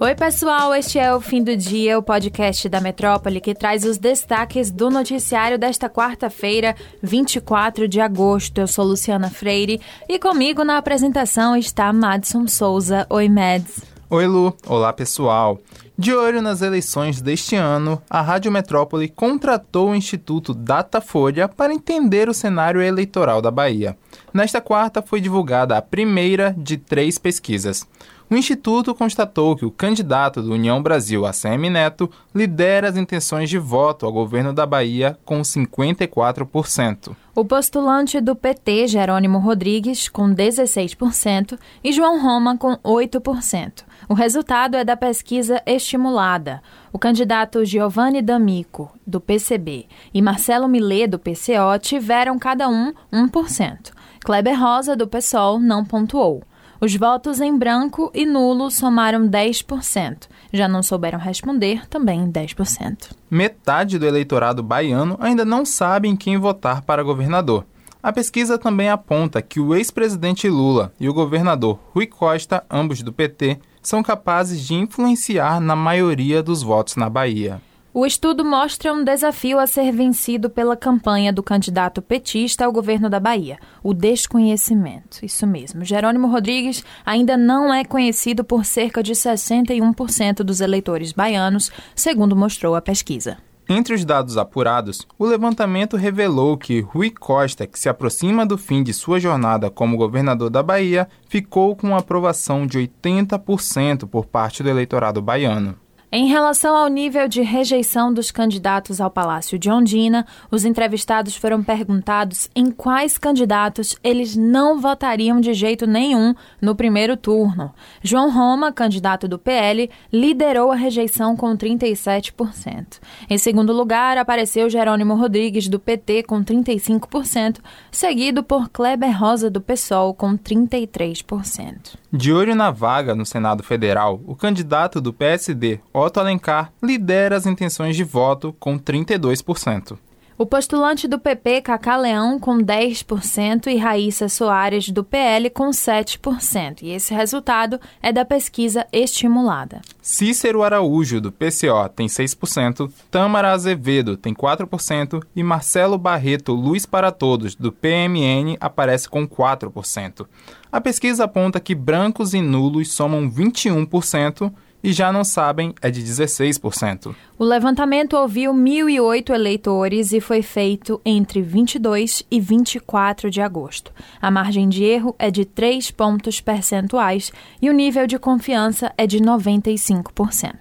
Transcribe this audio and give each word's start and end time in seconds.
Oi, 0.00 0.14
pessoal, 0.14 0.72
este 0.76 0.96
é 0.96 1.12
o 1.12 1.20
Fim 1.20 1.42
do 1.42 1.56
Dia, 1.56 1.98
o 1.98 2.02
podcast 2.04 2.68
da 2.68 2.80
Metrópole 2.80 3.40
que 3.40 3.52
traz 3.52 3.84
os 3.84 3.98
destaques 3.98 4.70
do 4.70 4.90
noticiário 4.90 5.58
desta 5.58 5.90
quarta-feira, 5.90 6.76
24 7.02 7.88
de 7.88 8.00
agosto. 8.00 8.58
Eu 8.58 8.68
sou 8.68 8.84
Luciana 8.84 9.28
Freire 9.28 9.80
e 10.08 10.16
comigo 10.16 10.62
na 10.62 10.78
apresentação 10.78 11.56
está 11.56 11.92
Madson 11.92 12.46
Souza. 12.46 13.08
Oi, 13.10 13.28
Mads. 13.28 13.82
Oi, 14.08 14.24
Lu. 14.24 14.56
Olá, 14.68 14.92
pessoal. 14.92 15.58
De 15.98 16.14
olho 16.14 16.40
nas 16.40 16.62
eleições 16.62 17.20
deste 17.20 17.56
ano, 17.56 18.00
a 18.08 18.22
Rádio 18.22 18.52
Metrópole 18.52 19.08
contratou 19.08 19.90
o 19.90 19.94
Instituto 19.96 20.54
Datafolha 20.54 21.48
para 21.48 21.74
entender 21.74 22.28
o 22.28 22.34
cenário 22.34 22.80
eleitoral 22.80 23.42
da 23.42 23.50
Bahia. 23.50 23.98
Nesta 24.32 24.60
quarta 24.60 25.02
foi 25.02 25.20
divulgada 25.20 25.76
a 25.76 25.82
primeira 25.82 26.54
de 26.56 26.76
três 26.76 27.18
pesquisas. 27.18 27.84
O 28.30 28.36
Instituto 28.36 28.94
constatou 28.94 29.56
que 29.56 29.64
o 29.64 29.70
candidato 29.70 30.42
do 30.42 30.52
União 30.52 30.82
Brasil, 30.82 31.24
ACM 31.24 31.70
Neto, 31.70 32.10
lidera 32.34 32.90
as 32.90 32.96
intenções 32.98 33.48
de 33.48 33.56
voto 33.58 34.04
ao 34.04 34.12
governo 34.12 34.52
da 34.52 34.66
Bahia 34.66 35.18
com 35.24 35.40
54%. 35.40 37.16
O 37.34 37.42
postulante 37.42 38.20
do 38.20 38.36
PT, 38.36 38.88
Jerônimo 38.88 39.38
Rodrigues, 39.38 40.10
com 40.10 40.28
16%, 40.28 41.58
e 41.82 41.90
João 41.90 42.20
Roma, 42.20 42.58
com 42.58 42.76
8%. 42.76 43.84
O 44.10 44.12
resultado 44.12 44.76
é 44.76 44.84
da 44.84 44.96
pesquisa 44.96 45.62
estimulada. 45.64 46.60
O 46.92 46.98
candidato 46.98 47.64
Giovanni 47.64 48.20
D'Amico, 48.20 48.92
do 49.06 49.22
PCB, 49.22 49.86
e 50.12 50.20
Marcelo 50.20 50.68
Millet, 50.68 51.06
do 51.06 51.18
PCO, 51.18 51.78
tiveram 51.80 52.38
cada 52.38 52.68
um 52.68 52.92
1%. 53.10 53.92
Kleber 54.22 54.60
Rosa, 54.60 54.94
do 54.94 55.08
PSOL, 55.08 55.58
não 55.58 55.82
pontuou. 55.82 56.42
Os 56.80 56.94
votos 56.94 57.40
em 57.40 57.58
branco 57.58 58.08
e 58.14 58.24
nulo 58.24 58.70
somaram 58.70 59.28
10%. 59.28 60.28
Já 60.52 60.68
não 60.68 60.80
souberam 60.80 61.18
responder, 61.18 61.88
também 61.88 62.30
10%. 62.30 63.10
Metade 63.28 63.98
do 63.98 64.06
eleitorado 64.06 64.62
baiano 64.62 65.16
ainda 65.20 65.44
não 65.44 65.64
sabe 65.64 66.06
em 66.06 66.14
quem 66.14 66.38
votar 66.38 66.82
para 66.82 67.02
governador. 67.02 67.66
A 68.00 68.12
pesquisa 68.12 68.56
também 68.56 68.88
aponta 68.88 69.42
que 69.42 69.58
o 69.58 69.74
ex-presidente 69.74 70.48
Lula 70.48 70.92
e 71.00 71.08
o 71.08 71.12
governador 71.14 71.80
Rui 71.92 72.06
Costa, 72.06 72.64
ambos 72.70 73.02
do 73.02 73.12
PT, 73.12 73.58
são 73.82 74.00
capazes 74.00 74.64
de 74.64 74.74
influenciar 74.74 75.60
na 75.60 75.74
maioria 75.74 76.44
dos 76.44 76.62
votos 76.62 76.94
na 76.94 77.10
Bahia. 77.10 77.60
O 78.00 78.06
estudo 78.06 78.44
mostra 78.44 78.92
um 78.92 79.02
desafio 79.02 79.58
a 79.58 79.66
ser 79.66 79.90
vencido 79.90 80.48
pela 80.48 80.76
campanha 80.76 81.32
do 81.32 81.42
candidato 81.42 82.00
petista 82.00 82.64
ao 82.64 82.70
governo 82.70 83.10
da 83.10 83.18
Bahia: 83.18 83.58
o 83.82 83.92
desconhecimento. 83.92 85.18
Isso 85.20 85.44
mesmo. 85.44 85.84
Jerônimo 85.84 86.28
Rodrigues 86.28 86.84
ainda 87.04 87.36
não 87.36 87.74
é 87.74 87.84
conhecido 87.84 88.44
por 88.44 88.64
cerca 88.64 89.02
de 89.02 89.14
61% 89.14 90.44
dos 90.44 90.60
eleitores 90.60 91.10
baianos, 91.10 91.72
segundo 91.92 92.36
mostrou 92.36 92.76
a 92.76 92.80
pesquisa. 92.80 93.38
Entre 93.68 93.92
os 93.92 94.04
dados 94.04 94.38
apurados, 94.38 95.04
o 95.18 95.26
levantamento 95.26 95.96
revelou 95.96 96.56
que 96.56 96.80
Rui 96.80 97.10
Costa, 97.10 97.66
que 97.66 97.80
se 97.80 97.88
aproxima 97.88 98.46
do 98.46 98.56
fim 98.56 98.84
de 98.84 98.94
sua 98.94 99.18
jornada 99.18 99.70
como 99.70 99.96
governador 99.96 100.50
da 100.50 100.62
Bahia, 100.62 101.08
ficou 101.28 101.74
com 101.74 101.88
uma 101.88 101.98
aprovação 101.98 102.64
de 102.64 102.78
80% 102.78 104.06
por 104.06 104.24
parte 104.24 104.62
do 104.62 104.68
eleitorado 104.68 105.20
baiano. 105.20 105.76
Em 106.10 106.26
relação 106.26 106.74
ao 106.74 106.88
nível 106.88 107.28
de 107.28 107.42
rejeição 107.42 108.10
dos 108.10 108.30
candidatos 108.30 108.98
ao 108.98 109.10
Palácio 109.10 109.58
de 109.58 109.70
Ondina, 109.70 110.24
os 110.50 110.64
entrevistados 110.64 111.36
foram 111.36 111.62
perguntados 111.62 112.48
em 112.56 112.70
quais 112.70 113.18
candidatos 113.18 113.94
eles 114.02 114.34
não 114.34 114.80
votariam 114.80 115.38
de 115.38 115.52
jeito 115.52 115.86
nenhum 115.86 116.34
no 116.62 116.74
primeiro 116.74 117.14
turno. 117.14 117.74
João 118.02 118.32
Roma, 118.32 118.72
candidato 118.72 119.28
do 119.28 119.38
PL, 119.38 119.90
liderou 120.10 120.72
a 120.72 120.76
rejeição 120.76 121.36
com 121.36 121.54
37%. 121.54 123.00
Em 123.28 123.36
segundo 123.36 123.74
lugar, 123.74 124.16
apareceu 124.16 124.70
Jerônimo 124.70 125.14
Rodrigues, 125.14 125.68
do 125.68 125.78
PT, 125.78 126.22
com 126.22 126.42
35%, 126.42 127.58
seguido 127.90 128.42
por 128.42 128.70
Kleber 128.70 129.14
Rosa, 129.14 129.50
do 129.50 129.60
PSOL, 129.60 130.14
com 130.14 130.38
33%. 130.38 131.98
De 132.10 132.32
olho 132.32 132.54
na 132.54 132.70
vaga 132.70 133.14
no 133.14 133.26
Senado 133.26 133.62
Federal, 133.62 134.18
o 134.26 134.34
candidato 134.34 134.98
do 134.98 135.12
PSD, 135.12 135.78
Otto 135.98 136.20
Alencar, 136.20 136.72
lidera 136.82 137.36
as 137.36 137.46
intenções 137.46 137.96
de 137.96 138.04
voto 138.04 138.54
com 138.58 138.78
32%. 138.78 139.98
O 140.38 140.46
postulante 140.46 141.08
do 141.08 141.18
PP, 141.18 141.62
Cacá 141.62 141.96
Leão, 141.96 142.38
com 142.38 142.58
10% 142.58 143.66
e 143.66 143.76
Raíssa 143.76 144.28
Soares, 144.28 144.88
do 144.88 145.02
PL, 145.02 145.50
com 145.50 145.70
7%. 145.70 146.82
E 146.82 146.90
esse 146.90 147.12
resultado 147.12 147.80
é 148.00 148.12
da 148.12 148.24
pesquisa 148.24 148.86
estimulada. 148.92 149.80
Cícero 150.00 150.62
Araújo, 150.62 151.20
do 151.20 151.32
PCO, 151.32 151.88
tem 151.92 152.06
6%, 152.06 152.88
Tâmara 153.10 153.50
Azevedo 153.50 154.16
tem 154.16 154.32
4% 154.32 155.20
e 155.34 155.42
Marcelo 155.42 155.98
Barreto 155.98 156.52
Luz 156.52 156.86
para 156.86 157.10
Todos, 157.10 157.56
do 157.56 157.72
PMN, 157.72 158.56
aparece 158.60 159.08
com 159.08 159.26
4%. 159.26 160.24
A 160.70 160.80
pesquisa 160.80 161.24
aponta 161.24 161.58
que 161.58 161.74
brancos 161.74 162.32
e 162.32 162.40
nulos 162.40 162.92
somam 162.92 163.28
21% 163.28 164.52
e 164.82 164.92
já 164.92 165.12
não 165.12 165.24
sabem 165.24 165.74
é 165.82 165.90
de 165.90 166.02
16%. 166.02 167.14
O 167.38 167.44
levantamento 167.44 168.16
ouviu 168.16 168.52
1.008 168.52 169.30
eleitores 169.30 170.12
e 170.12 170.20
foi 170.20 170.42
feito 170.42 171.00
entre 171.04 171.40
22 171.40 172.24
e 172.30 172.40
24 172.40 173.30
de 173.30 173.40
agosto. 173.40 173.92
A 174.20 174.30
margem 174.30 174.68
de 174.68 174.84
erro 174.84 175.14
é 175.18 175.30
de 175.30 175.44
3 175.44 175.90
pontos 175.90 176.40
percentuais 176.40 177.32
e 177.60 177.68
o 177.70 177.72
nível 177.72 178.06
de 178.06 178.18
confiança 178.18 178.92
é 178.96 179.06
de 179.06 179.18
95%. 179.18 180.54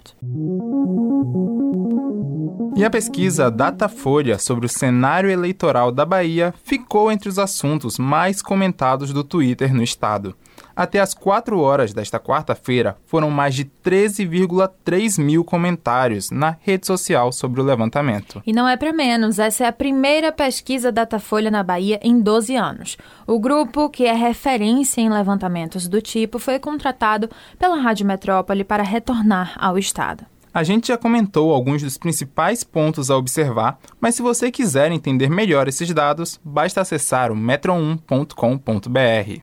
E 2.75 2.85
a 2.85 2.91
pesquisa 2.91 3.49
Datafolha 3.49 4.37
sobre 4.37 4.67
o 4.67 4.69
cenário 4.69 5.31
eleitoral 5.31 5.91
da 5.91 6.05
Bahia 6.05 6.53
ficou 6.63 7.11
entre 7.11 7.27
os 7.27 7.39
assuntos 7.39 7.97
mais 7.97 8.39
comentados 8.39 9.11
do 9.11 9.23
Twitter 9.23 9.73
no 9.73 9.81
estado. 9.81 10.35
Até 10.77 10.99
as 10.99 11.15
4 11.15 11.59
horas 11.59 11.91
desta 11.91 12.19
quarta-feira, 12.19 12.95
foram 13.07 13.31
mais 13.31 13.55
de 13.55 13.65
13,3 13.65 15.19
mil 15.19 15.43
comentários 15.43 16.29
na 16.29 16.55
rede 16.61 16.85
social 16.85 17.31
sobre 17.31 17.59
o 17.59 17.63
levantamento. 17.63 18.43
E 18.45 18.53
não 18.53 18.69
é 18.69 18.77
para 18.77 18.93
menos, 18.93 19.39
essa 19.39 19.63
é 19.63 19.67
a 19.67 19.73
primeira 19.73 20.31
pesquisa 20.31 20.91
Datafolha 20.91 21.49
na 21.49 21.63
Bahia 21.63 21.99
em 22.03 22.19
12 22.19 22.55
anos. 22.55 22.95
O 23.25 23.39
grupo, 23.39 23.89
que 23.89 24.05
é 24.05 24.13
referência 24.13 25.01
em 25.01 25.09
levantamentos 25.09 25.87
do 25.87 25.99
tipo, 25.99 26.37
foi 26.37 26.59
contratado 26.59 27.27
pela 27.57 27.77
Rádio 27.77 28.05
Metrópole 28.05 28.63
para 28.63 28.83
retornar 28.83 29.55
ao 29.57 29.79
Estado. 29.79 30.27
A 30.53 30.63
gente 30.63 30.89
já 30.89 30.97
comentou 30.97 31.55
alguns 31.55 31.81
dos 31.81 31.97
principais 31.97 32.63
pontos 32.63 33.09
a 33.09 33.17
observar, 33.17 33.79
mas 33.99 34.13
se 34.13 34.21
você 34.21 34.51
quiser 34.51 34.91
entender 34.91 35.27
melhor 35.27 35.67
esses 35.67 35.91
dados, 35.91 36.39
basta 36.43 36.81
acessar 36.81 37.31
o 37.31 37.35
metro1.com.br. 37.35 39.41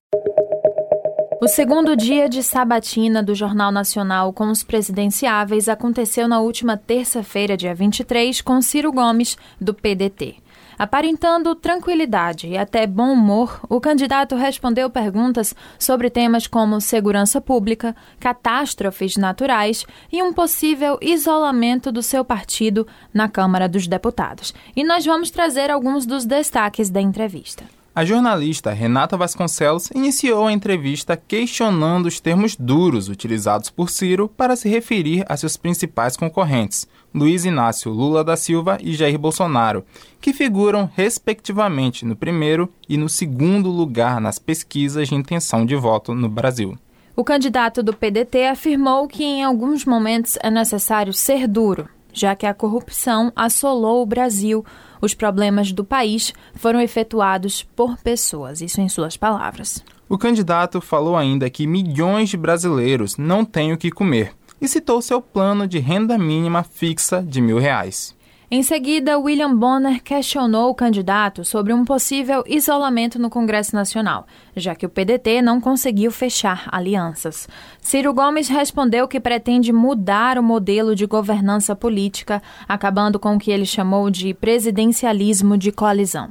O 1.41 1.49
segundo 1.49 1.97
dia 1.97 2.29
de 2.29 2.43
sabatina 2.43 3.23
do 3.23 3.35
Jornal 3.35 3.73
Nacional 3.73 4.33
com 4.33 4.51
os 4.51 4.63
presidenciáveis 4.63 5.69
aconteceu 5.69 6.29
na 6.29 6.41
última 6.41 6.77
terça-feira, 6.77 7.57
dia 7.57 7.75
23, 7.75 8.41
com 8.41 8.63
Ciro 8.63 8.93
Gomes, 8.93 9.37
do 9.61 9.75
PDT. 9.75 10.37
Aparentando 10.79 11.55
tranquilidade 11.55 12.49
e 12.49 12.57
até 12.57 12.87
bom 12.87 13.13
humor, 13.13 13.61
o 13.69 13.81
candidato 13.81 14.35
respondeu 14.35 14.91
perguntas 14.91 15.55
sobre 15.79 16.11
temas 16.11 16.47
como 16.47 16.81
segurança 16.81 17.41
pública, 17.41 17.95
catástrofes 18.19 19.17
naturais 19.17 19.85
e 20.13 20.23
um 20.23 20.33
possível 20.33 20.99
isolamento 21.01 21.93
do 21.93 22.03
seu 22.03 22.25
partido 22.25 22.87
na 23.13 23.29
Câmara 23.29 23.69
dos 23.69 23.87
Deputados. 23.87 24.55
E 24.75 24.83
nós 24.83 25.05
vamos 25.05 25.31
trazer 25.31 25.71
alguns 25.71 26.07
dos 26.07 26.25
destaques 26.25 26.91
da 26.91 27.01
entrevista. 27.01 27.65
A 27.97 28.05
jornalista 28.05 28.73
Renata 28.73 29.17
Vasconcelos 29.17 29.89
iniciou 29.95 30.49
a 30.49 30.53
entrevista 30.53 31.17
questionando 31.17 32.07
os 32.07 32.19
termos 32.19 32.57
duros 32.57 33.09
utilizados 33.09 33.71
por 33.71 33.89
Ciro 33.89 34.29
para 34.29 34.57
se 34.57 34.69
referir 34.69 35.25
a 35.29 35.37
seus 35.37 35.57
principais 35.57 36.17
concorrentes, 36.17 36.89
Luiz 37.15 37.45
Inácio 37.45 37.93
Lula 37.93 38.25
da 38.25 38.37
Silva 38.37 38.79
e 38.81 38.95
Jair 38.95 39.17
Bolsonaro, 39.17 39.85
que 40.21 40.33
figuram 40.33 40.91
respectivamente 40.93 42.05
no 42.05 42.17
primeiro 42.17 42.69
e 42.89 42.97
no 42.97 43.09
segundo 43.09 43.71
lugar 43.71 44.21
nas 44.21 44.41
pesquisas 44.41 45.07
de 45.07 45.15
intenção 45.15 45.65
de 45.65 45.77
voto 45.77 46.17
no 46.17 46.29
Brasil. 46.29 46.77
O 47.15 47.23
candidato 47.23 47.81
do 47.81 47.95
PDT 47.95 48.49
afirmou 48.49 49.07
que 49.07 49.23
em 49.23 49.45
alguns 49.45 49.85
momentos 49.85 50.37
é 50.43 50.51
necessário 50.51 51.13
ser 51.13 51.47
duro, 51.47 51.89
já 52.15 52.35
que 52.35 52.47
a 52.47 52.55
corrupção 52.55 53.31
assolou 53.37 54.03
o 54.03 54.07
Brasil 54.07 54.65
os 55.05 55.13
problemas 55.13 55.71
do 55.71 55.85
país 55.85 56.33
foram 56.55 56.81
efetuados 56.81 57.63
por 57.63 57.99
pessoas, 57.99 58.63
isso 58.63 58.81
em 58.81 58.89
suas 58.89 59.19
palavras. 59.19 59.85
O 60.09 60.17
candidato 60.17 60.81
falou 60.81 61.17
ainda 61.17 61.51
que 61.51 61.67
milhões 61.67 62.31
de 62.31 62.39
brasileiros 62.39 63.19
não 63.19 63.45
têm 63.45 63.73
o 63.73 63.77
que 63.77 63.91
comer 63.91 64.33
e 64.61 64.67
citou 64.67 65.03
seu 65.03 65.21
plano 65.21 65.67
de 65.67 65.79
renda 65.79 66.17
mínima 66.17 66.63
fixa 66.63 67.23
de 67.23 67.41
mil 67.41 67.59
reais. 67.59 68.17
Em 68.51 68.63
seguida, 68.63 69.19
William 69.19 69.57
Bonner 69.57 70.03
questionou 70.03 70.71
o 70.71 70.75
candidato 70.75 71.45
sobre 71.45 71.73
um 71.73 71.85
possível 71.85 72.45
isolamento 72.47 73.19
no 73.19 73.31
Congresso 73.31 73.75
Nacional, 73.75 74.27
já 74.55 74.75
que 74.75 74.85
o 74.85 74.89
PDT 74.89 75.41
não 75.41 75.61
conseguiu 75.61 76.11
fechar 76.13 76.69
alianças. 76.71 77.49
Ciro 77.81 78.13
Gomes 78.13 78.49
respondeu 78.49 79.09
que 79.09 79.19
pretende 79.19 79.73
mudar 79.73 80.39
o 80.39 80.43
modelo 80.43 80.95
de 80.95 81.07
governança 81.07 81.75
política, 81.75 82.43
acabando 82.69 83.19
com 83.19 83.35
o 83.35 83.39
que 83.39 83.51
ele 83.51 83.67
chamou 83.67 84.11
de 84.11 84.35
presidencialismo 84.35 85.57
de 85.57 85.73
coalizão. 85.73 86.29